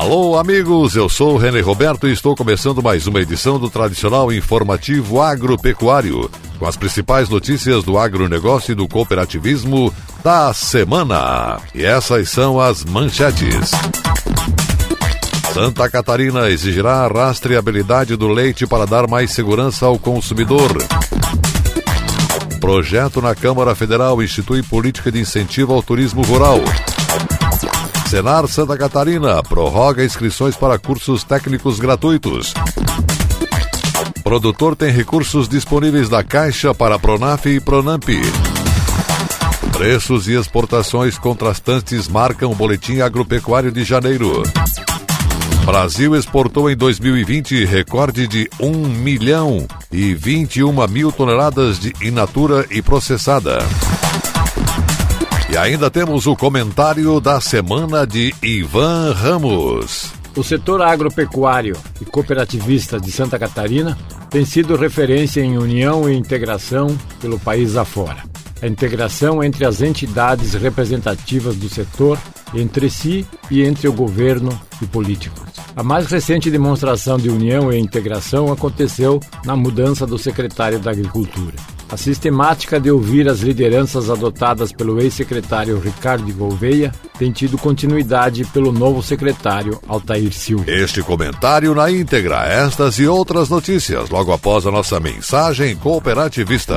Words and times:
Alô, 0.00 0.38
amigos, 0.38 0.96
eu 0.96 1.10
sou 1.10 1.34
o 1.34 1.36
René 1.36 1.60
Roberto 1.60 2.08
e 2.08 2.12
estou 2.12 2.34
começando 2.34 2.82
mais 2.82 3.06
uma 3.06 3.20
edição 3.20 3.58
do 3.58 3.68
tradicional 3.68 4.32
informativo 4.32 5.20
agropecuário, 5.20 6.30
com 6.58 6.64
as 6.64 6.74
principais 6.74 7.28
notícias 7.28 7.84
do 7.84 7.98
agronegócio 7.98 8.72
e 8.72 8.74
do 8.74 8.88
cooperativismo 8.88 9.92
da 10.24 10.54
semana. 10.54 11.60
E 11.74 11.84
essas 11.84 12.30
são 12.30 12.58
as 12.58 12.82
manchetes. 12.82 13.72
Santa 15.52 15.86
Catarina 15.90 16.48
exigirá 16.48 17.04
a 17.04 17.06
rastreabilidade 17.06 18.16
do 18.16 18.28
leite 18.28 18.66
para 18.66 18.86
dar 18.86 19.06
mais 19.06 19.32
segurança 19.32 19.84
ao 19.84 19.98
consumidor. 19.98 20.82
Projeto 22.58 23.20
na 23.20 23.34
Câmara 23.34 23.74
Federal 23.74 24.22
institui 24.22 24.62
política 24.62 25.12
de 25.12 25.20
incentivo 25.20 25.74
ao 25.74 25.82
turismo 25.82 26.22
rural. 26.22 26.58
Senar 28.10 28.48
Santa 28.48 28.76
Catarina 28.76 29.40
prorroga 29.40 30.04
inscrições 30.04 30.56
para 30.56 30.80
cursos 30.80 31.22
técnicos 31.22 31.78
gratuitos. 31.78 32.52
Produtor 34.24 34.74
tem 34.74 34.90
recursos 34.90 35.48
disponíveis 35.48 36.08
da 36.08 36.24
Caixa 36.24 36.74
para 36.74 36.98
Pronaf 36.98 37.46
e 37.46 37.60
Pronamp. 37.60 38.08
Preços 39.70 40.26
e 40.26 40.32
exportações 40.32 41.16
contrastantes 41.18 42.08
marcam 42.08 42.50
o 42.50 42.54
Boletim 42.56 42.98
Agropecuário 42.98 43.70
de 43.70 43.84
janeiro. 43.84 44.42
Brasil 45.64 46.16
exportou 46.16 46.68
em 46.68 46.76
2020 46.76 47.64
recorde 47.64 48.26
de 48.26 48.50
1 48.58 48.88
milhão 48.88 49.68
e 49.92 50.14
21 50.14 50.72
mil 50.88 51.12
toneladas 51.12 51.78
de 51.78 51.92
inatura 52.00 52.66
e 52.72 52.82
processada. 52.82 53.60
E 55.52 55.58
ainda 55.58 55.90
temos 55.90 56.28
o 56.28 56.36
comentário 56.36 57.20
da 57.20 57.40
semana 57.40 58.06
de 58.06 58.32
Ivan 58.40 59.12
Ramos. 59.12 60.12
O 60.36 60.44
setor 60.44 60.80
agropecuário 60.80 61.76
e 62.00 62.04
cooperativista 62.04 63.00
de 63.00 63.10
Santa 63.10 63.36
Catarina 63.36 63.98
tem 64.30 64.44
sido 64.44 64.76
referência 64.76 65.40
em 65.40 65.58
união 65.58 66.08
e 66.08 66.16
integração 66.16 66.96
pelo 67.20 67.36
país 67.36 67.76
afora. 67.76 68.22
A 68.62 68.66
integração 68.68 69.42
entre 69.42 69.64
as 69.64 69.82
entidades 69.82 70.54
representativas 70.54 71.56
do 71.56 71.68
setor, 71.68 72.16
entre 72.54 72.88
si 72.88 73.26
e 73.50 73.64
entre 73.64 73.88
o 73.88 73.92
governo 73.92 74.56
e 74.80 74.86
políticos. 74.86 75.42
A 75.74 75.82
mais 75.82 76.06
recente 76.06 76.48
demonstração 76.48 77.18
de 77.18 77.28
união 77.28 77.72
e 77.72 77.78
integração 77.78 78.52
aconteceu 78.52 79.18
na 79.44 79.56
mudança 79.56 80.06
do 80.06 80.16
secretário 80.16 80.78
da 80.78 80.92
Agricultura. 80.92 81.54
A 81.92 81.96
sistemática 81.96 82.78
de 82.78 82.88
ouvir 82.88 83.28
as 83.28 83.40
lideranças 83.40 84.08
adotadas 84.08 84.72
pelo 84.72 85.00
ex-secretário 85.00 85.80
Ricardo 85.80 86.32
Gouveia 86.32 86.94
tem 87.18 87.32
tido 87.32 87.58
continuidade 87.58 88.44
pelo 88.44 88.70
novo 88.70 89.02
secretário 89.02 89.80
Altair 89.88 90.32
Silva. 90.32 90.64
Este 90.70 91.02
comentário 91.02 91.74
na 91.74 91.90
íntegra, 91.90 92.46
estas 92.46 92.98
e 93.00 93.08
outras 93.08 93.48
notícias, 93.48 94.08
logo 94.08 94.32
após 94.32 94.66
a 94.66 94.70
nossa 94.70 95.00
mensagem 95.00 95.74
cooperativista. 95.76 96.76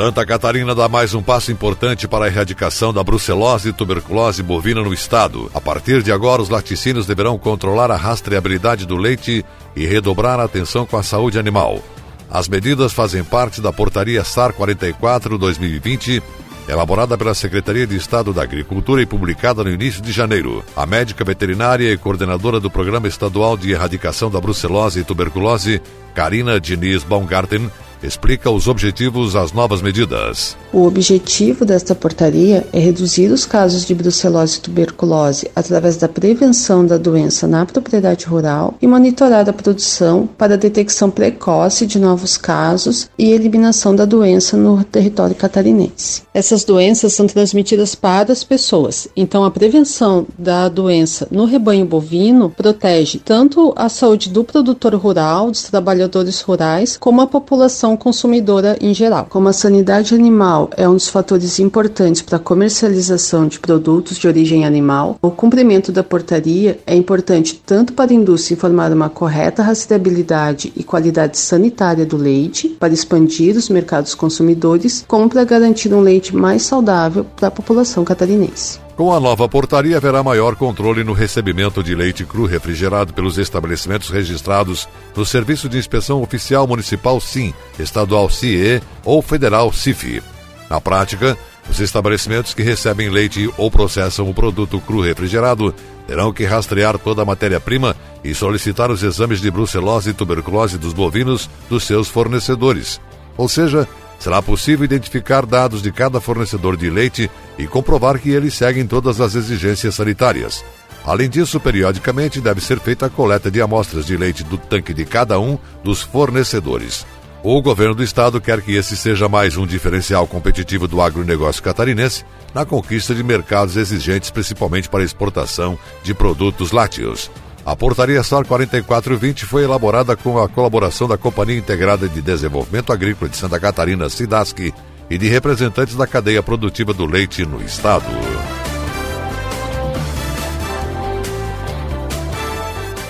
Santa 0.00 0.24
Catarina 0.24 0.74
dá 0.74 0.88
mais 0.88 1.12
um 1.12 1.22
passo 1.22 1.52
importante 1.52 2.08
para 2.08 2.24
a 2.24 2.28
erradicação 2.28 2.90
da 2.90 3.04
brucelose 3.04 3.68
e 3.68 3.72
tuberculose 3.74 4.42
bovina 4.42 4.80
no 4.80 4.94
estado. 4.94 5.50
A 5.52 5.60
partir 5.60 6.02
de 6.02 6.10
agora, 6.10 6.40
os 6.40 6.48
laticínios 6.48 7.06
deverão 7.06 7.38
controlar 7.38 7.90
a 7.90 7.96
rastreabilidade 7.96 8.86
do 8.86 8.96
leite 8.96 9.44
e 9.76 9.84
redobrar 9.84 10.40
a 10.40 10.44
atenção 10.44 10.86
com 10.86 10.96
a 10.96 11.02
saúde 11.02 11.38
animal. 11.38 11.82
As 12.30 12.48
medidas 12.48 12.94
fazem 12.94 13.22
parte 13.22 13.60
da 13.60 13.74
Portaria 13.74 14.24
SAR 14.24 14.54
44-2020, 14.54 16.22
elaborada 16.66 17.18
pela 17.18 17.34
Secretaria 17.34 17.86
de 17.86 17.96
Estado 17.96 18.32
da 18.32 18.42
Agricultura 18.42 19.02
e 19.02 19.06
publicada 19.06 19.62
no 19.62 19.70
início 19.70 20.00
de 20.00 20.12
janeiro. 20.12 20.64
A 20.74 20.86
médica 20.86 21.26
veterinária 21.26 21.92
e 21.92 21.98
coordenadora 21.98 22.58
do 22.58 22.70
Programa 22.70 23.06
Estadual 23.06 23.54
de 23.54 23.72
Erradicação 23.72 24.30
da 24.30 24.40
Brucelose 24.40 25.00
e 25.00 25.04
Tuberculose, 25.04 25.82
Karina 26.14 26.58
Diniz 26.58 27.04
Baumgarten, 27.04 27.70
explica 28.02 28.50
os 28.50 28.68
objetivos 28.68 29.36
às 29.36 29.52
novas 29.52 29.82
medidas. 29.82 30.56
O 30.72 30.86
objetivo 30.86 31.64
desta 31.64 31.94
portaria 31.94 32.66
é 32.72 32.78
reduzir 32.78 33.30
os 33.30 33.44
casos 33.44 33.84
de 33.84 33.94
brucelose 33.94 34.58
e 34.58 34.60
tuberculose 34.60 35.50
através 35.54 35.96
da 35.96 36.08
prevenção 36.08 36.86
da 36.86 36.96
doença 36.96 37.46
na 37.46 37.66
propriedade 37.66 38.26
rural 38.26 38.74
e 38.80 38.86
monitorar 38.86 39.48
a 39.48 39.52
produção 39.52 40.28
para 40.38 40.56
detecção 40.56 41.10
precoce 41.10 41.86
de 41.86 41.98
novos 41.98 42.36
casos 42.36 43.10
e 43.18 43.30
eliminação 43.30 43.94
da 43.94 44.04
doença 44.04 44.56
no 44.56 44.82
território 44.84 45.34
catarinense. 45.34 46.22
Essas 46.32 46.64
doenças 46.64 47.12
são 47.12 47.26
transmitidas 47.26 47.94
para 47.94 48.32
as 48.32 48.44
pessoas, 48.44 49.08
então 49.16 49.44
a 49.44 49.50
prevenção 49.50 50.26
da 50.38 50.68
doença 50.68 51.26
no 51.30 51.44
rebanho 51.44 51.84
bovino 51.84 52.50
protege 52.50 53.18
tanto 53.18 53.72
a 53.76 53.88
saúde 53.88 54.30
do 54.30 54.44
produtor 54.44 54.94
rural, 54.94 55.50
dos 55.50 55.64
trabalhadores 55.64 56.40
rurais, 56.40 56.96
como 56.96 57.20
a 57.20 57.26
população 57.26 57.89
consumidora 57.96 58.76
em 58.80 58.92
geral. 58.94 59.26
Como 59.28 59.48
a 59.48 59.52
sanidade 59.52 60.14
animal 60.14 60.70
é 60.76 60.88
um 60.88 60.94
dos 60.94 61.08
fatores 61.08 61.58
importantes 61.58 62.22
para 62.22 62.36
a 62.36 62.40
comercialização 62.40 63.46
de 63.46 63.58
produtos 63.60 64.16
de 64.16 64.26
origem 64.26 64.64
animal, 64.64 65.18
o 65.22 65.30
cumprimento 65.30 65.92
da 65.92 66.02
portaria 66.02 66.78
é 66.86 66.94
importante 66.94 67.60
tanto 67.64 67.92
para 67.92 68.10
a 68.10 68.14
indústria 68.14 68.54
informar 68.54 68.92
uma 68.92 69.08
correta 69.08 69.62
rastreabilidade 69.62 70.72
e 70.76 70.82
qualidade 70.82 71.38
sanitária 71.38 72.04
do 72.04 72.16
leite, 72.16 72.68
para 72.68 72.92
expandir 72.92 73.56
os 73.56 73.68
mercados 73.68 74.14
consumidores, 74.14 75.04
como 75.06 75.28
para 75.28 75.44
garantir 75.44 75.92
um 75.94 76.00
leite 76.00 76.34
mais 76.34 76.62
saudável 76.62 77.24
para 77.36 77.48
a 77.48 77.50
população 77.50 78.04
catarinense. 78.04 78.78
Com 78.96 79.14
a 79.14 79.20
nova 79.20 79.48
portaria, 79.48 79.96
haverá 79.96 80.22
maior 80.22 80.54
controle 80.56 81.02
no 81.02 81.14
recebimento 81.14 81.82
de 81.82 81.94
leite 81.94 82.24
cru 82.24 82.44
refrigerado 82.44 83.14
pelos 83.14 83.38
estabelecimentos 83.38 84.10
registrados 84.10 84.88
no 85.16 85.24
Serviço 85.24 85.68
de 85.68 85.78
Inspeção 85.78 86.22
Oficial 86.22 86.66
Municipal 86.66 87.18
SIM, 87.20 87.54
Estadual 87.78 88.28
CIE 88.28 88.82
ou 89.04 89.22
Federal 89.22 89.72
CIF. 89.72 90.22
Na 90.68 90.80
prática, 90.80 91.36
os 91.68 91.80
estabelecimentos 91.80 92.52
que 92.52 92.62
recebem 92.62 93.08
leite 93.08 93.50
ou 93.56 93.70
processam 93.70 94.28
o 94.28 94.34
produto 94.34 94.80
cru 94.80 95.00
refrigerado 95.00 95.74
terão 96.06 96.32
que 96.32 96.44
rastrear 96.44 96.98
toda 96.98 97.22
a 97.22 97.24
matéria-prima 97.24 97.96
e 98.22 98.34
solicitar 98.34 98.90
os 98.90 99.02
exames 99.02 99.40
de 99.40 99.50
brucelose 99.50 100.10
e 100.10 100.12
tuberculose 100.12 100.76
dos 100.76 100.92
bovinos 100.92 101.48
dos 101.68 101.84
seus 101.84 102.08
fornecedores. 102.08 103.00
Ou 103.36 103.48
seja, 103.48 103.88
será 104.20 104.40
possível 104.40 104.84
identificar 104.84 105.44
dados 105.44 105.82
de 105.82 105.90
cada 105.90 106.20
fornecedor 106.20 106.76
de 106.76 106.88
leite 106.88 107.28
e 107.58 107.66
comprovar 107.66 108.20
que 108.20 108.30
eles 108.30 108.54
seguem 108.54 108.86
todas 108.86 109.20
as 109.20 109.34
exigências 109.34 109.96
sanitárias. 109.96 110.64
Além 111.04 111.28
disso, 111.28 111.58
periodicamente 111.58 112.40
deve 112.40 112.60
ser 112.60 112.78
feita 112.78 113.06
a 113.06 113.10
coleta 113.10 113.50
de 113.50 113.60
amostras 113.60 114.06
de 114.06 114.16
leite 114.16 114.44
do 114.44 114.58
tanque 114.58 114.92
de 114.92 115.04
cada 115.06 115.40
um 115.40 115.58
dos 115.82 116.02
fornecedores. 116.02 117.06
O 117.42 117.62
governo 117.62 117.94
do 117.94 118.04
estado 118.04 118.38
quer 118.38 118.60
que 118.60 118.76
esse 118.76 118.94
seja 118.94 119.26
mais 119.26 119.56
um 119.56 119.66
diferencial 119.66 120.26
competitivo 120.26 120.86
do 120.86 121.00
agronegócio 121.00 121.62
catarinense 121.62 122.22
na 122.52 122.66
conquista 122.66 123.14
de 123.14 123.22
mercados 123.22 123.78
exigentes, 123.78 124.30
principalmente 124.30 124.90
para 124.90 125.02
exportação 125.02 125.78
de 126.02 126.12
produtos 126.12 126.70
lácteos. 126.70 127.30
A 127.70 127.76
portaria 127.76 128.20
SAR 128.24 128.44
4420 128.44 129.46
foi 129.46 129.62
elaborada 129.62 130.16
com 130.16 130.42
a 130.42 130.48
colaboração 130.48 131.06
da 131.06 131.16
Companhia 131.16 131.56
Integrada 131.56 132.08
de 132.08 132.20
Desenvolvimento 132.20 132.92
Agrícola 132.92 133.30
de 133.30 133.36
Santa 133.36 133.60
Catarina, 133.60 134.08
SIDASC, 134.08 134.74
e 135.08 135.16
de 135.16 135.28
representantes 135.28 135.94
da 135.94 136.04
cadeia 136.04 136.42
produtiva 136.42 136.92
do 136.92 137.06
leite 137.06 137.46
no 137.46 137.62
estado. 137.62 138.06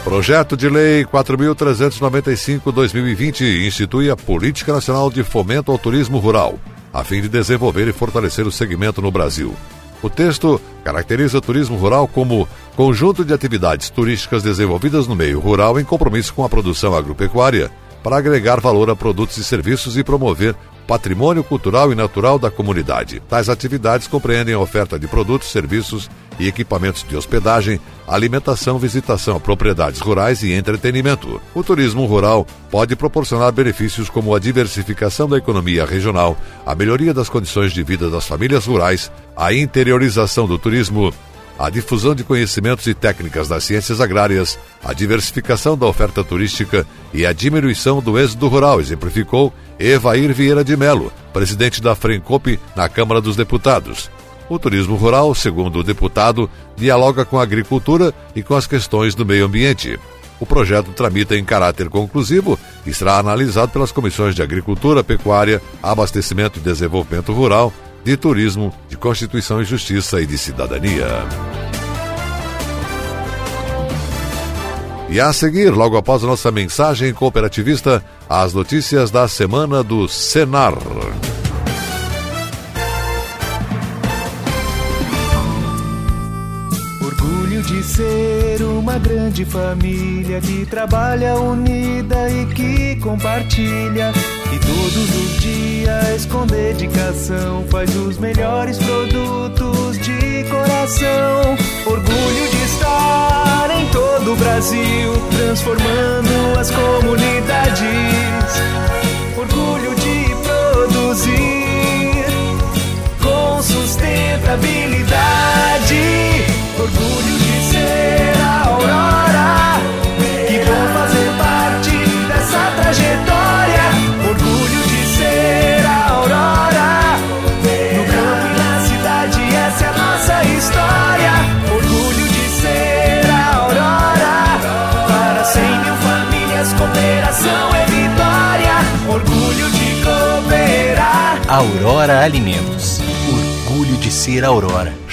Projeto 0.05 0.59
de 0.59 0.69
Lei 0.69 1.07
4.395-2020 1.07 3.67
institui 3.67 4.11
a 4.11 4.17
Política 4.17 4.75
Nacional 4.75 5.11
de 5.11 5.25
Fomento 5.25 5.73
ao 5.73 5.79
Turismo 5.79 6.19
Rural, 6.19 6.59
a 6.93 7.03
fim 7.03 7.23
de 7.23 7.31
desenvolver 7.31 7.89
e 7.89 7.95
fortalecer 7.95 8.47
o 8.47 8.53
segmento 8.53 9.01
no 9.01 9.11
Brasil. 9.11 9.57
O 10.03 10.09
texto 10.09 10.61
caracteriza 10.83 11.39
o 11.39 11.41
turismo 11.41 11.77
rural 11.77 12.09
como 12.09 12.49
conjunto 12.75 13.25
de 13.25 13.35
atividades 13.35 13.91
turísticas 13.91 14.43
desenvolvidas 14.43 15.07
no 15.07 15.15
meio 15.15 15.39
rural 15.39 15.79
em 15.79 15.85
compromisso 15.85 16.33
com 16.33 16.45
a 16.45 16.49
produção 16.49 16.95
agropecuária, 16.95 17.71
para 18.03 18.17
agregar 18.17 18.61
valor 18.61 18.91
a 18.91 18.97
produtos 18.97 19.37
e 19.37 19.45
serviços 19.45 19.97
e 19.97 20.05
promover 20.05 20.55
patrimônio 20.87 21.45
cultural 21.45 21.93
e 21.93 21.95
natural 21.95 22.37
da 22.37 22.51
comunidade. 22.51 23.23
Tais 23.29 23.49
atividades 23.49 24.09
compreendem 24.09 24.55
a 24.55 24.59
oferta 24.59 24.99
de 24.99 25.07
produtos, 25.07 25.53
serviços 25.53 26.11
e 26.37 26.49
equipamentos 26.49 27.05
de 27.09 27.17
hospedagem, 27.17 27.81
alimentação, 28.09 28.77
visitação 28.77 29.37
a 29.37 29.41
propriedades 29.41 30.01
rurais 30.01 30.43
e 30.43 30.53
entretenimento. 30.53 31.41
O 31.55 31.63
turismo 31.63 32.07
rural 32.07 32.45
pode 32.73 32.97
proporcionar 32.97 33.53
benefícios 33.53 34.11
como 34.11 34.35
a 34.35 34.41
diversificação 34.41 35.29
da 35.29 35.39
economia 35.39 35.85
regional, 35.85 36.37
a 36.67 36.75
melhoria 36.75 37.15
das 37.15 37.29
condições 37.29 37.73
de 37.73 37.85
vida 37.85 38.11
das 38.11 38.27
famílias 38.27 38.67
rurais, 38.67 39.13
a 39.37 39.53
interiorização 39.53 40.49
do 40.49 40.59
turismo, 40.59 41.13
a 41.59 41.69
difusão 41.69 42.15
de 42.15 42.25
conhecimentos 42.25 42.87
e 42.87 42.95
técnicas 42.95 43.49
das 43.49 43.65
ciências 43.65 44.01
agrárias, 44.01 44.59
a 44.83 44.93
diversificação 44.93 45.77
da 45.77 45.87
oferta 45.87 46.25
turística 46.25 46.87
e 47.13 47.27
a 47.27 47.33
diminuição 47.33 48.01
do 48.01 48.19
êxodo 48.19 48.49
rural, 48.49 48.81
exemplificou 48.81 49.53
Evair 49.79 50.33
Vieira 50.33 50.65
de 50.65 50.77
Melo, 50.77 51.13
presidente 51.33 51.83
da 51.83 51.95
Frencop 51.95 52.59
na 52.75 52.89
Câmara 52.89 53.21
dos 53.21 53.37
Deputados. 53.37 54.11
O 54.49 54.59
turismo 54.59 54.97
rural, 54.97 55.35
segundo 55.35 55.79
o 55.79 55.85
deputado, 55.85 56.51
dialoga 56.77 57.25
com 57.25 57.39
a 57.39 57.43
agricultura 57.43 58.13
e 58.35 58.43
com 58.43 58.55
as 58.57 58.67
questões 58.67 59.15
do 59.15 59.25
meio 59.25 59.47
ambiente. 59.47 59.99
O 60.41 60.47
projeto 60.47 60.91
tramita 60.93 61.37
em 61.37 61.45
caráter 61.45 61.91
conclusivo 61.91 62.59
e 62.87 62.95
será 62.95 63.19
analisado 63.19 63.71
pelas 63.71 63.93
comissões 63.93 64.35
de 64.35 64.43
Agricultura, 64.43 65.05
Pecuária, 65.05 65.61
Abastecimento 65.83 66.59
e 66.59 66.63
Desenvolvimento 66.63 67.33
Rural, 67.33 67.73
de 68.05 68.17
Turismo, 68.17 68.73
de 68.89 68.97
Constituição 68.97 69.61
e 69.61 69.65
Justiça 69.65 70.21
e 70.21 70.27
de 70.27 70.39
Cidadania. 70.39 71.07
E 75.09 75.21
a 75.21 75.33
seguir, 75.33 75.71
logo 75.71 75.97
após 75.97 76.23
a 76.23 76.27
nossa 76.27 76.53
mensagem 76.53 77.13
cooperativista, 77.13 78.03
as 78.29 78.55
notícias 78.55 79.11
da 79.11 79.27
semana 79.27 79.83
do 79.83 80.07
Senar. 80.07 80.75
De 87.71 87.83
ser 87.85 88.63
uma 88.63 88.99
grande 88.99 89.45
família 89.45 90.41
que 90.41 90.67
trabalha 90.67 91.37
unida 91.37 92.29
e 92.29 92.45
que 92.47 92.97
compartilha. 92.97 94.11
E 94.53 94.59
todos 94.59 94.97
os 94.97 95.41
dias, 95.41 96.27
com 96.27 96.45
dedicação, 96.47 97.65
faz 97.71 97.95
os 97.95 98.19
melhores 98.19 98.77
produtos 98.77 99.97
de 99.99 100.45
coração. 100.51 101.57
Orgulho 101.87 102.51
de 102.51 102.65
estar 102.65 103.71
em 103.71 103.87
todo 103.93 104.33
o 104.33 104.37
Brasil, 104.37 105.13
transformando 105.31 106.59
as 106.59 106.73
comunidades. 106.73 108.51
Orgulho 109.39 109.95
de 109.95 110.35
produzir 110.43 112.27
com 113.23 113.63
sustentabilidade. 113.63 116.51
Orgulho 116.77 117.40
aurora 118.81 119.81
que 120.49 120.59
vão 120.65 120.89
fazer 120.95 121.31
parte 121.39 121.97
dessa 122.29 122.63
trajetória. 122.77 123.85
Orgulho 124.29 124.83
de 124.89 125.07
ser 125.07 125.85
a 125.87 126.11
aurora 126.11 127.19
no 127.95 128.05
campo 128.05 128.47
e 128.47 128.59
na 128.59 128.81
cidade. 128.87 129.41
Essa 129.55 129.85
é 129.85 129.89
a 129.89 129.93
nossa 129.93 130.45
história. 130.45 131.33
Orgulho 131.75 132.29
de 132.29 132.49
ser 132.61 133.31
a 133.31 133.55
aurora 133.57 134.35
para 135.09 135.45
100 135.45 135.63
mil 135.63 135.97
famílias. 135.97 136.73
Cooperação 136.73 137.75
é 137.75 137.85
vitória. 137.87 138.75
Orgulho 139.09 139.71
de 139.71 140.03
cooperar. 140.05 141.41
Aurora 141.49 142.25
Alimentos. 142.25 143.01
Orgulho 143.69 143.97
de 143.99 144.11
ser 144.11 144.45
Aurora. 144.45 144.95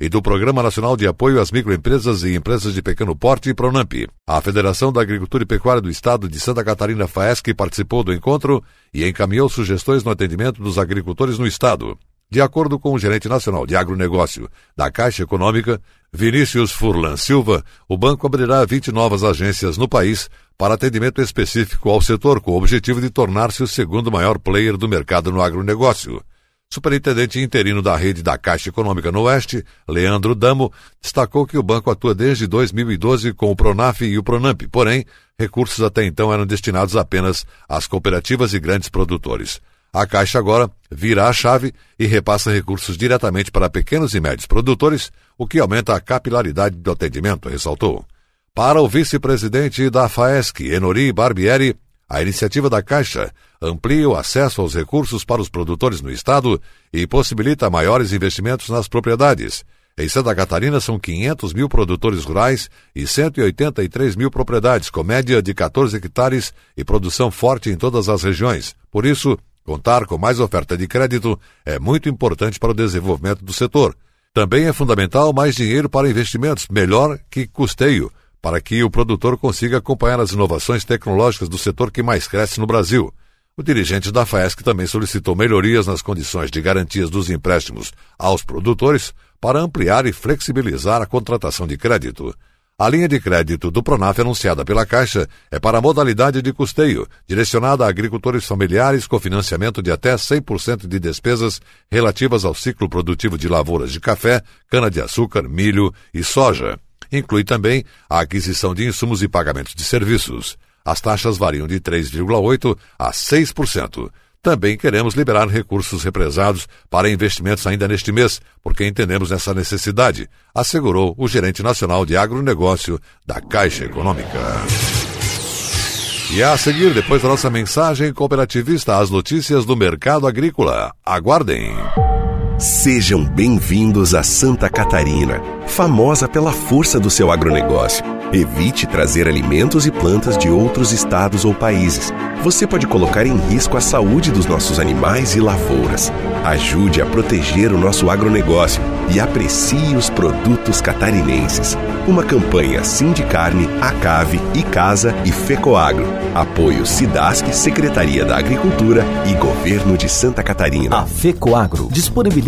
e 0.00 0.08
do 0.08 0.22
Programa 0.22 0.62
Nacional 0.62 0.96
de 0.96 1.08
Apoio 1.08 1.40
às 1.40 1.50
Microempresas 1.50 2.22
e 2.22 2.36
Empresas 2.36 2.72
de 2.72 2.80
Pequeno 2.80 3.16
Porte 3.16 3.52
Pronamp. 3.52 3.92
A 4.26 4.40
Federação 4.40 4.92
da 4.92 5.00
Agricultura 5.00 5.42
e 5.42 5.46
Pecuária 5.46 5.82
do 5.82 5.90
Estado 5.90 6.28
de 6.28 6.38
Santa 6.38 6.62
Catarina 6.62 7.08
FAESC 7.08 7.52
participou 7.52 8.04
do 8.04 8.12
encontro 8.12 8.62
e 8.94 9.04
encaminhou 9.04 9.48
sugestões 9.48 10.04
no 10.04 10.12
atendimento 10.12 10.62
dos 10.62 10.78
agricultores 10.78 11.36
no 11.36 11.46
estado. 11.46 11.98
De 12.30 12.40
acordo 12.40 12.78
com 12.78 12.92
o 12.92 12.98
gerente 12.98 13.26
nacional 13.28 13.66
de 13.66 13.74
agronegócio 13.74 14.48
da 14.76 14.90
Caixa 14.90 15.22
Econômica, 15.22 15.80
Vinícius 16.12 16.70
Furlan 16.70 17.16
Silva, 17.16 17.64
o 17.88 17.96
banco 17.96 18.26
abrirá 18.26 18.64
20 18.64 18.92
novas 18.92 19.24
agências 19.24 19.78
no 19.78 19.88
país 19.88 20.28
para 20.56 20.74
atendimento 20.74 21.22
específico 21.22 21.88
ao 21.88 22.02
setor, 22.02 22.40
com 22.40 22.52
o 22.52 22.58
objetivo 22.58 23.00
de 23.00 23.08
tornar-se 23.08 23.62
o 23.62 23.66
segundo 23.66 24.12
maior 24.12 24.38
player 24.38 24.76
do 24.76 24.88
mercado 24.88 25.32
no 25.32 25.40
agronegócio. 25.40 26.22
Superintendente 26.70 27.40
interino 27.40 27.80
da 27.80 27.96
rede 27.96 28.22
da 28.22 28.36
Caixa 28.36 28.68
Econômica 28.68 29.10
no 29.10 29.22
Oeste, 29.22 29.64
Leandro 29.88 30.34
Damo, 30.34 30.70
destacou 31.00 31.46
que 31.46 31.56
o 31.56 31.62
banco 31.62 31.90
atua 31.90 32.14
desde 32.14 32.46
2012 32.46 33.32
com 33.32 33.50
o 33.50 33.56
Pronaf 33.56 34.02
e 34.02 34.18
o 34.18 34.22
Pronamp, 34.22 34.60
porém, 34.70 35.06
recursos 35.38 35.82
até 35.82 36.04
então 36.04 36.30
eram 36.30 36.44
destinados 36.44 36.94
apenas 36.94 37.46
às 37.66 37.86
cooperativas 37.86 38.52
e 38.52 38.60
grandes 38.60 38.90
produtores. 38.90 39.62
A 39.90 40.06
Caixa 40.06 40.38
agora 40.38 40.70
vira 40.90 41.26
a 41.26 41.32
chave 41.32 41.72
e 41.98 42.04
repassa 42.04 42.52
recursos 42.52 42.98
diretamente 42.98 43.50
para 43.50 43.70
pequenos 43.70 44.14
e 44.14 44.20
médios 44.20 44.46
produtores, 44.46 45.10
o 45.38 45.46
que 45.46 45.58
aumenta 45.58 45.96
a 45.96 46.00
capilaridade 46.00 46.76
do 46.76 46.90
atendimento, 46.90 47.48
ressaltou. 47.48 48.04
Para 48.54 48.82
o 48.82 48.88
vice-presidente 48.88 49.88
da 49.88 50.06
FAESC, 50.06 50.60
Enori 50.70 51.10
Barbieri, 51.12 51.74
a 52.08 52.22
iniciativa 52.22 52.70
da 52.70 52.82
Caixa 52.82 53.32
amplia 53.60 54.08
o 54.08 54.16
acesso 54.16 54.60
aos 54.60 54.74
recursos 54.74 55.24
para 55.24 55.42
os 55.42 55.48
produtores 55.48 56.00
no 56.00 56.10
Estado 56.10 56.60
e 56.92 57.06
possibilita 57.06 57.68
maiores 57.68 58.12
investimentos 58.12 58.68
nas 58.68 58.88
propriedades. 58.88 59.64
Em 59.98 60.08
Santa 60.08 60.34
Catarina 60.34 60.80
são 60.80 60.98
500 60.98 61.52
mil 61.52 61.68
produtores 61.68 62.24
rurais 62.24 62.70
e 62.94 63.06
183 63.06 64.14
mil 64.16 64.30
propriedades, 64.30 64.90
com 64.90 65.02
média 65.02 65.42
de 65.42 65.52
14 65.52 65.96
hectares 65.96 66.54
e 66.76 66.84
produção 66.84 67.30
forte 67.30 67.68
em 67.68 67.76
todas 67.76 68.08
as 68.08 68.22
regiões. 68.22 68.76
Por 68.90 69.04
isso, 69.04 69.36
Contar 69.68 70.06
com 70.06 70.16
mais 70.16 70.40
oferta 70.40 70.78
de 70.78 70.88
crédito 70.88 71.38
é 71.62 71.78
muito 71.78 72.08
importante 72.08 72.58
para 72.58 72.70
o 72.70 72.74
desenvolvimento 72.74 73.44
do 73.44 73.52
setor. 73.52 73.94
Também 74.32 74.64
é 74.64 74.72
fundamental 74.72 75.30
mais 75.30 75.54
dinheiro 75.54 75.90
para 75.90 76.08
investimentos, 76.08 76.66
melhor 76.70 77.18
que 77.30 77.46
custeio, 77.46 78.10
para 78.40 78.60
que 78.60 78.82
o 78.82 78.90
produtor 78.90 79.36
consiga 79.36 79.78
acompanhar 79.78 80.20
as 80.20 80.32
inovações 80.32 80.84
tecnológicas 80.84 81.48
do 81.48 81.58
setor 81.58 81.90
que 81.90 82.02
mais 82.02 82.28
cresce 82.28 82.60
no 82.60 82.66
Brasil. 82.66 83.12
O 83.56 83.62
dirigente 83.62 84.12
da 84.12 84.24
FAESC 84.24 84.62
também 84.62 84.86
solicitou 84.86 85.34
melhorias 85.34 85.86
nas 85.86 86.00
condições 86.00 86.48
de 86.50 86.60
garantias 86.60 87.10
dos 87.10 87.28
empréstimos 87.28 87.92
aos 88.16 88.44
produtores 88.44 89.12
para 89.40 89.58
ampliar 89.58 90.06
e 90.06 90.12
flexibilizar 90.12 91.02
a 91.02 91.06
contratação 91.06 91.66
de 91.66 91.76
crédito. 91.76 92.32
A 92.80 92.88
linha 92.88 93.08
de 93.08 93.18
crédito 93.18 93.72
do 93.72 93.82
Pronaf 93.82 94.20
anunciada 94.20 94.64
pela 94.64 94.86
Caixa 94.86 95.28
é 95.50 95.58
para 95.58 95.78
a 95.78 95.80
modalidade 95.80 96.40
de 96.40 96.52
custeio, 96.52 97.08
direcionada 97.26 97.84
a 97.84 97.88
agricultores 97.88 98.44
familiares 98.44 99.08
com 99.08 99.18
financiamento 99.18 99.82
de 99.82 99.90
até 99.90 100.14
100% 100.14 100.86
de 100.86 101.00
despesas 101.00 101.60
relativas 101.90 102.44
ao 102.44 102.54
ciclo 102.54 102.88
produtivo 102.88 103.36
de 103.36 103.48
lavouras 103.48 103.90
de 103.90 103.98
café, 103.98 104.40
cana-de-açúcar, 104.70 105.42
milho 105.48 105.92
e 106.14 106.22
soja. 106.22 106.78
Inclui 107.10 107.44
também 107.44 107.84
a 108.08 108.20
aquisição 108.20 108.74
de 108.74 108.86
insumos 108.86 109.22
e 109.22 109.28
pagamentos 109.28 109.74
de 109.74 109.84
serviços. 109.84 110.58
As 110.84 111.00
taxas 111.00 111.36
variam 111.36 111.66
de 111.66 111.80
3,8% 111.80 112.76
a 112.98 113.10
6%. 113.10 114.10
Também 114.42 114.78
queremos 114.78 115.14
liberar 115.14 115.48
recursos 115.48 116.04
represados 116.04 116.68
para 116.88 117.10
investimentos 117.10 117.66
ainda 117.66 117.88
neste 117.88 118.12
mês, 118.12 118.40
porque 118.62 118.86
entendemos 118.86 119.32
essa 119.32 119.52
necessidade, 119.52 120.28
assegurou 120.54 121.14
o 121.18 121.26
gerente 121.26 121.62
nacional 121.62 122.06
de 122.06 122.16
agronegócio 122.16 123.00
da 123.26 123.40
Caixa 123.40 123.84
Econômica. 123.84 124.38
E 126.30 126.42
a 126.42 126.56
seguir, 126.58 126.92
depois 126.92 127.22
da 127.22 127.28
nossa 127.28 127.48
mensagem 127.48 128.12
cooperativista, 128.12 128.98
as 128.98 129.10
notícias 129.10 129.64
do 129.64 129.74
mercado 129.74 130.26
agrícola. 130.26 130.92
Aguardem! 131.04 131.74
Sejam 132.58 133.24
bem-vindos 133.24 134.16
a 134.16 134.24
Santa 134.24 134.68
Catarina, 134.68 135.40
famosa 135.68 136.26
pela 136.26 136.50
força 136.50 136.98
do 136.98 137.08
seu 137.08 137.30
agronegócio. 137.30 138.04
Evite 138.32 138.84
trazer 138.84 139.28
alimentos 139.28 139.86
e 139.86 139.92
plantas 139.92 140.36
de 140.36 140.50
outros 140.50 140.92
estados 140.92 141.44
ou 141.44 141.54
países. 141.54 142.12
Você 142.42 142.66
pode 142.66 142.86
colocar 142.86 143.24
em 143.24 143.36
risco 143.48 143.76
a 143.76 143.80
saúde 143.80 144.32
dos 144.32 144.44
nossos 144.44 144.80
animais 144.80 145.36
e 145.36 145.40
lavouras. 145.40 146.12
Ajude 146.44 147.00
a 147.00 147.06
proteger 147.06 147.72
o 147.72 147.78
nosso 147.78 148.10
agronegócio 148.10 148.82
e 149.10 149.18
aprecie 149.18 149.96
os 149.96 150.10
produtos 150.10 150.80
catarinenses. 150.80 151.76
Uma 152.06 152.22
campanha 152.22 152.84
Sindicarne, 152.84 153.68
Acave, 153.80 154.40
Icasa 154.54 155.14
e 155.24 155.32
Fecoagro. 155.32 156.06
Apoio 156.34 156.86
Sidasc, 156.86 157.46
Secretaria 157.52 158.24
da 158.24 158.36
Agricultura 158.36 159.04
e 159.26 159.34
Governo 159.34 159.96
de 159.96 160.08
Santa 160.08 160.42
Catarina. 160.42 160.98
A 160.98 161.06
Fecoagro 161.06 161.88
disponibiliza 161.90 162.47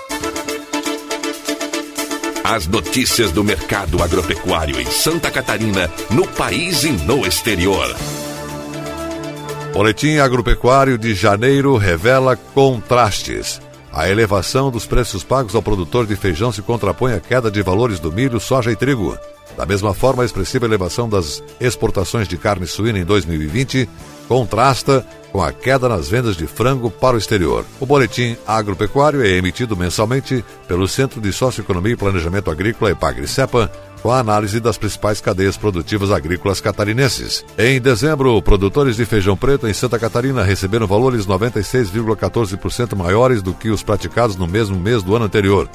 As 2.43 2.67
notícias 2.67 3.31
do 3.31 3.43
mercado 3.43 4.01
agropecuário 4.01 4.79
em 4.79 4.85
Santa 4.85 5.29
Catarina, 5.29 5.89
no 6.09 6.27
país 6.27 6.83
e 6.83 6.91
no 6.91 7.25
exterior. 7.25 7.95
Boletim 9.71 10.17
Agropecuário 10.17 10.97
de 10.97 11.13
janeiro 11.13 11.77
revela 11.77 12.35
contrastes. 12.35 13.61
A 13.93 14.09
elevação 14.09 14.71
dos 14.71 14.85
preços 14.85 15.23
pagos 15.23 15.55
ao 15.55 15.61
produtor 15.61 16.07
de 16.07 16.15
feijão 16.15 16.51
se 16.51 16.61
contrapõe 16.61 17.13
à 17.13 17.19
queda 17.19 17.51
de 17.51 17.61
valores 17.61 17.99
do 17.99 18.11
milho, 18.11 18.39
soja 18.39 18.71
e 18.71 18.75
trigo. 18.75 19.17
Da 19.55 19.65
mesma 19.65 19.93
forma, 19.93 20.23
a 20.23 20.25
expressiva 20.25 20.65
elevação 20.65 21.07
das 21.07 21.43
exportações 21.59 22.27
de 22.27 22.37
carne 22.37 22.65
suína 22.65 22.99
em 22.99 23.05
2020 23.05 23.87
contrasta 24.31 25.05
com 25.29 25.43
a 25.43 25.51
queda 25.51 25.89
nas 25.89 26.07
vendas 26.07 26.37
de 26.37 26.47
frango 26.47 26.89
para 26.89 27.17
o 27.17 27.19
exterior. 27.19 27.65
O 27.81 27.85
boletim 27.85 28.37
agropecuário 28.47 29.21
é 29.21 29.31
emitido 29.31 29.75
mensalmente 29.75 30.41
pelo 30.69 30.87
Centro 30.87 31.19
de 31.19 31.33
Socioeconomia 31.33 31.91
e 31.91 31.97
Planejamento 31.97 32.49
Agrícola 32.49 32.91
EPAGRI-CEPA, 32.91 33.69
com 34.01 34.09
a 34.09 34.19
análise 34.19 34.61
das 34.61 34.77
principais 34.77 35.19
cadeias 35.19 35.57
produtivas 35.57 36.11
agrícolas 36.11 36.61
catarinenses. 36.61 37.43
Em 37.57 37.81
dezembro, 37.81 38.41
produtores 38.41 38.95
de 38.95 39.03
feijão 39.03 39.35
preto 39.35 39.67
em 39.67 39.73
Santa 39.73 39.99
Catarina 39.99 40.43
receberam 40.43 40.87
valores 40.87 41.27
96,14% 41.27 42.95
maiores 42.95 43.41
do 43.41 43.53
que 43.53 43.69
os 43.69 43.83
praticados 43.83 44.37
no 44.37 44.47
mesmo 44.47 44.79
mês 44.79 45.03
do 45.03 45.13
ano 45.13 45.25
anterior. 45.25 45.69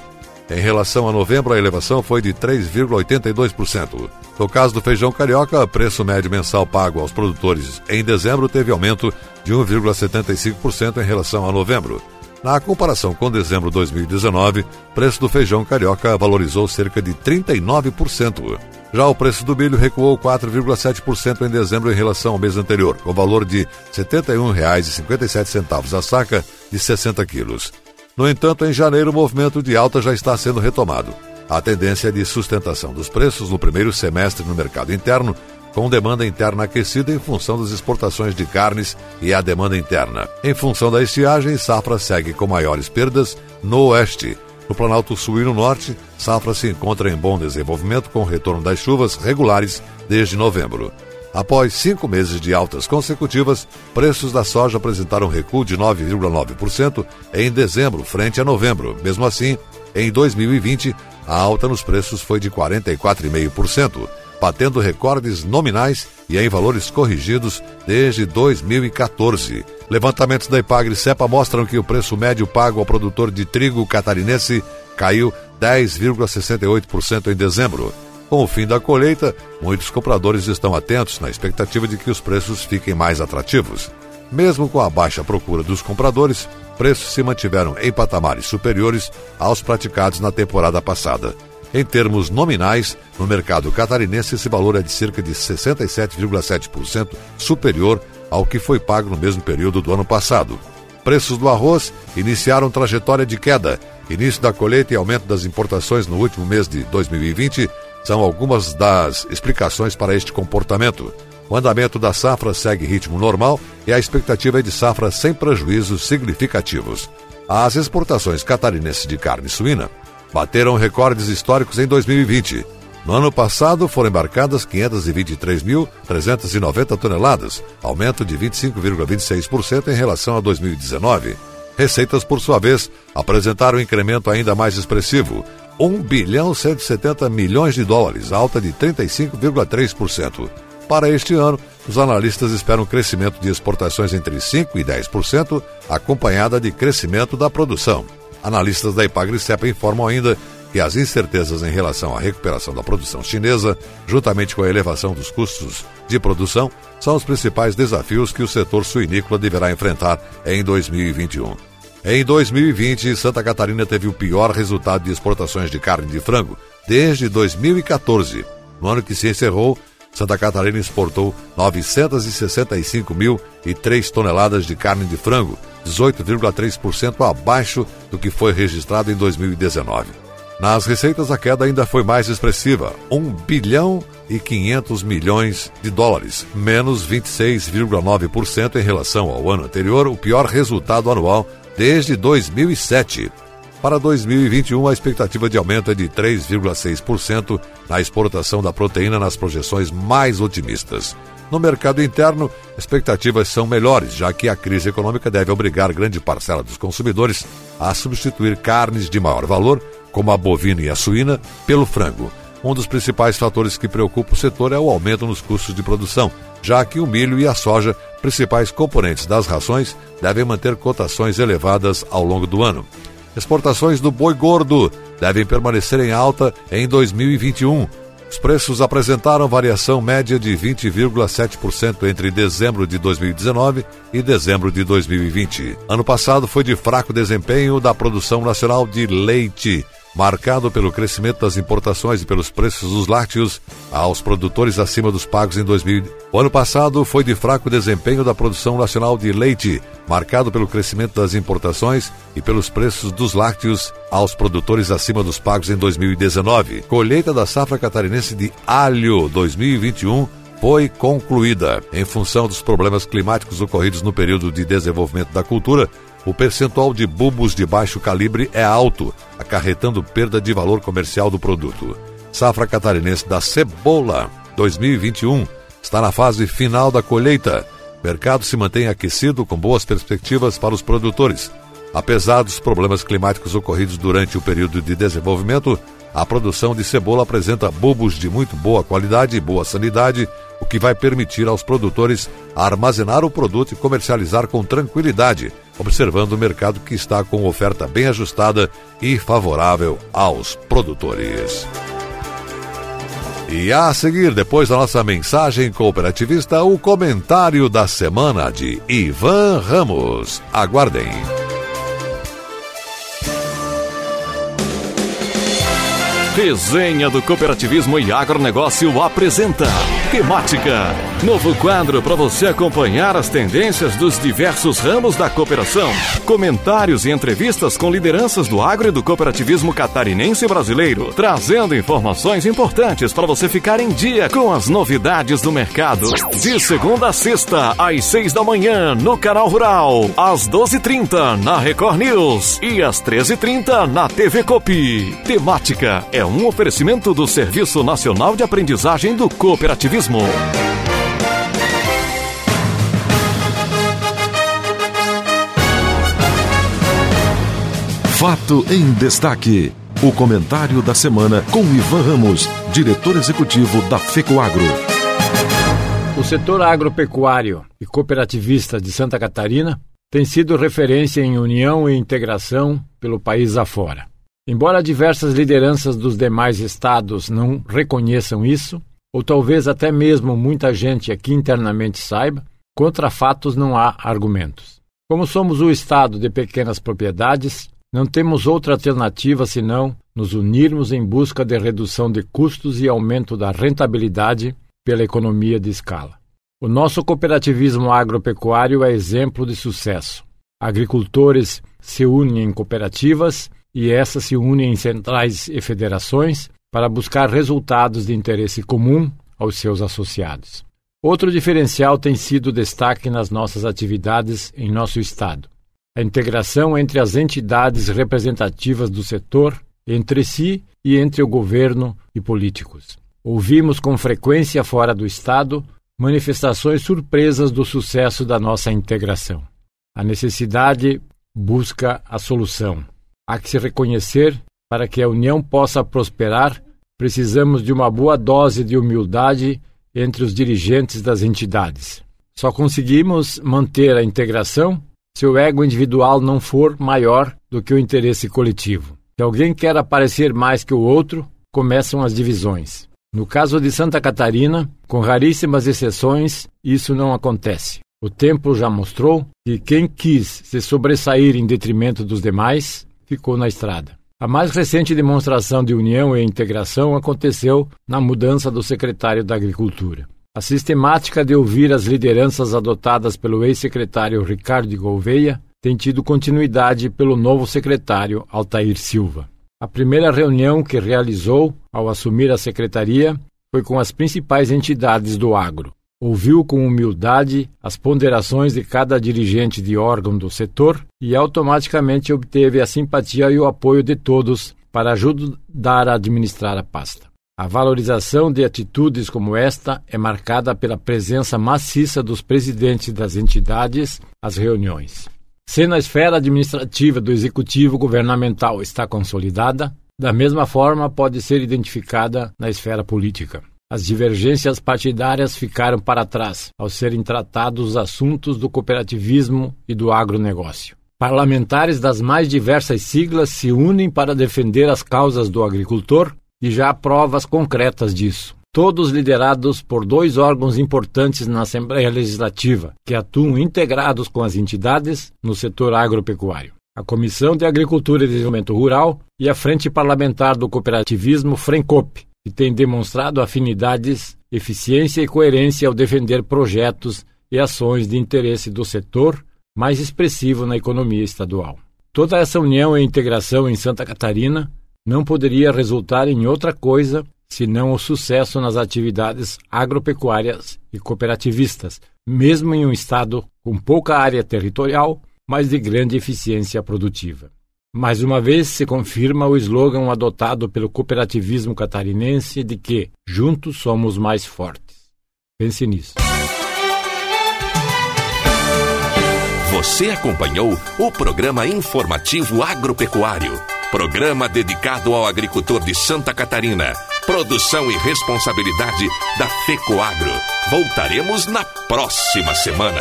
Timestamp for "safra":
41.59-41.99, 46.17-46.55, 112.13-112.55, 114.71-115.11, 257.45-257.79, 272.33-272.67